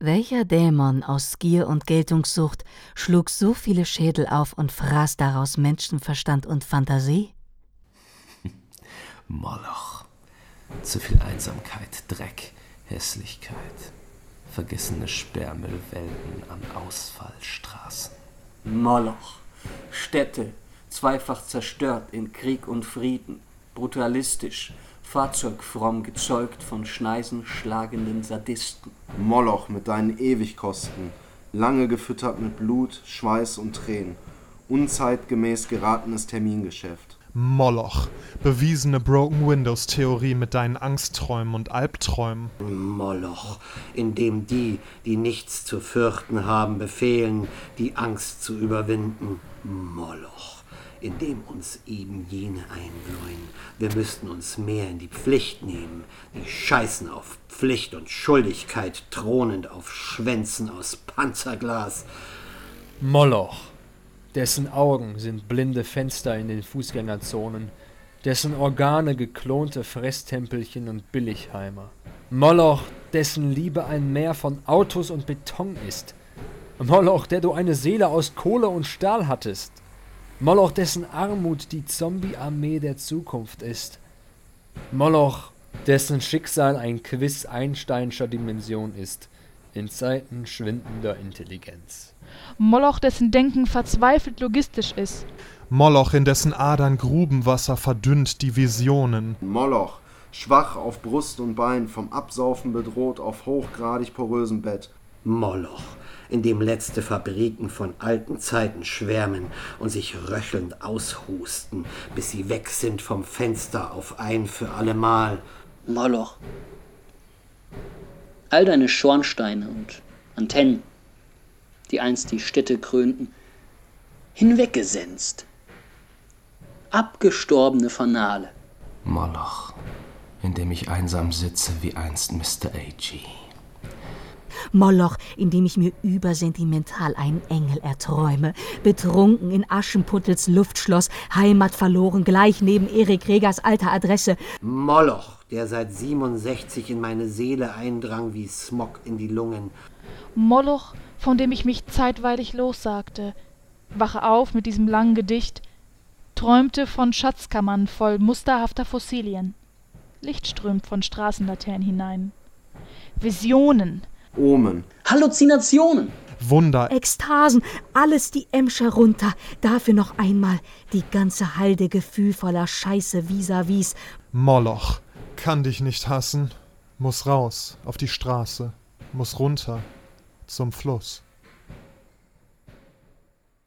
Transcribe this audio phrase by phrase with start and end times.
[0.00, 2.64] Welcher Dämon aus Gier und Geltungssucht
[2.94, 7.34] schlug so viele Schädel auf und fraß daraus Menschenverstand und Fantasie?
[9.28, 10.04] Moloch.
[10.84, 12.52] Zu viel Einsamkeit, Dreck,
[12.84, 13.56] Hässlichkeit.
[14.52, 18.12] Vergessene Sperrmüllwelten an Ausfallstraßen.
[18.62, 19.40] Moloch.
[19.90, 20.52] Städte,
[20.90, 23.40] zweifach zerstört in Krieg und Frieden,
[23.74, 24.72] brutalistisch,
[25.10, 28.90] fahrzeugfromm gezeugt von Schneisen schlagenden Sadisten.
[29.16, 31.12] Moloch mit deinen Ewigkosten,
[31.54, 34.16] lange gefüttert mit Blut, Schweiß und Tränen,
[34.68, 37.16] unzeitgemäß geratenes Termingeschäft.
[37.32, 38.08] Moloch,
[38.42, 42.50] bewiesene Broken Windows Theorie mit deinen Angstträumen und Albträumen.
[42.58, 43.60] Moloch,
[43.94, 49.40] in dem die, die nichts zu fürchten haben, befehlen, die Angst zu überwinden.
[49.64, 50.57] Moloch,
[51.00, 53.48] in dem uns eben jene einbläuen.
[53.78, 56.04] Wir müssten uns mehr in die Pflicht nehmen.
[56.34, 62.04] Die scheißen auf Pflicht und Schuldigkeit, thronend auf Schwänzen aus Panzerglas.
[63.00, 63.60] Moloch,
[64.34, 67.70] dessen Augen sind blinde Fenster in den Fußgängerzonen,
[68.24, 71.90] dessen Organe geklonte Fresstempelchen und Billigheimer.
[72.30, 72.82] Moloch,
[73.12, 76.14] dessen Liebe ein Meer von Autos und Beton ist.
[76.78, 79.72] Moloch, der du eine Seele aus Kohle und Stahl hattest.
[80.40, 83.98] Moloch, dessen Armut die Zombie-Armee der Zukunft ist.
[84.92, 85.50] Moloch,
[85.88, 89.28] dessen Schicksal ein Quiz Einsteinscher Dimension ist,
[89.74, 92.14] in Zeiten schwindender Intelligenz.
[92.56, 95.26] Moloch, dessen Denken verzweifelt logistisch ist.
[95.70, 99.34] Moloch, in dessen Adern Grubenwasser verdünnt die Visionen.
[99.40, 99.98] Moloch,
[100.30, 104.90] schwach auf Brust und Bein, vom Absaufen bedroht auf hochgradig porösem Bett.
[105.24, 105.82] Moloch,
[106.28, 109.46] in dem letzte Fabriken von alten Zeiten schwärmen
[109.78, 115.40] und sich röchelnd aushusten, bis sie weg sind vom Fenster auf ein für allemal.
[115.86, 116.36] Moloch.
[118.50, 120.02] All deine Schornsteine und
[120.36, 120.82] Antennen,
[121.90, 123.32] die einst die Städte krönten,
[124.34, 125.46] hinweggesenzt.
[126.90, 128.50] Abgestorbene Fanale.
[129.04, 129.74] Moloch,
[130.42, 132.68] in dem ich einsam sitze wie einst Mr.
[132.74, 133.20] A.G.
[134.72, 138.52] Moloch, in dem ich mir übersentimental einen Engel erträume,
[138.82, 144.36] betrunken in Aschenputtels Luftschloss, Heimat verloren, gleich neben Erik Regers alter Adresse.
[144.60, 149.70] Moloch, der seit 67 in meine Seele eindrang wie Smog in die Lungen.
[150.34, 153.34] Moloch, von dem ich mich zeitweilig lossagte,
[153.90, 155.62] wache auf mit diesem langen Gedicht,
[156.34, 159.54] träumte von Schatzkammern voll musterhafter Fossilien.
[160.20, 162.32] Licht strömt von Straßenlaternen hinein.
[163.16, 164.02] Visionen,
[164.38, 164.84] Omen.
[165.04, 166.10] Halluzinationen.
[166.40, 167.62] Wunder, Ekstasen,
[167.94, 170.60] alles die Emscher runter, dafür noch einmal
[170.92, 173.94] die ganze Halde gefühlvoller Scheiße vis-à-vis.
[174.30, 175.00] Moloch,
[175.36, 176.52] kann dich nicht hassen,
[176.98, 178.72] muss raus auf die Straße,
[179.12, 179.80] muss runter
[180.46, 181.22] zum Fluss.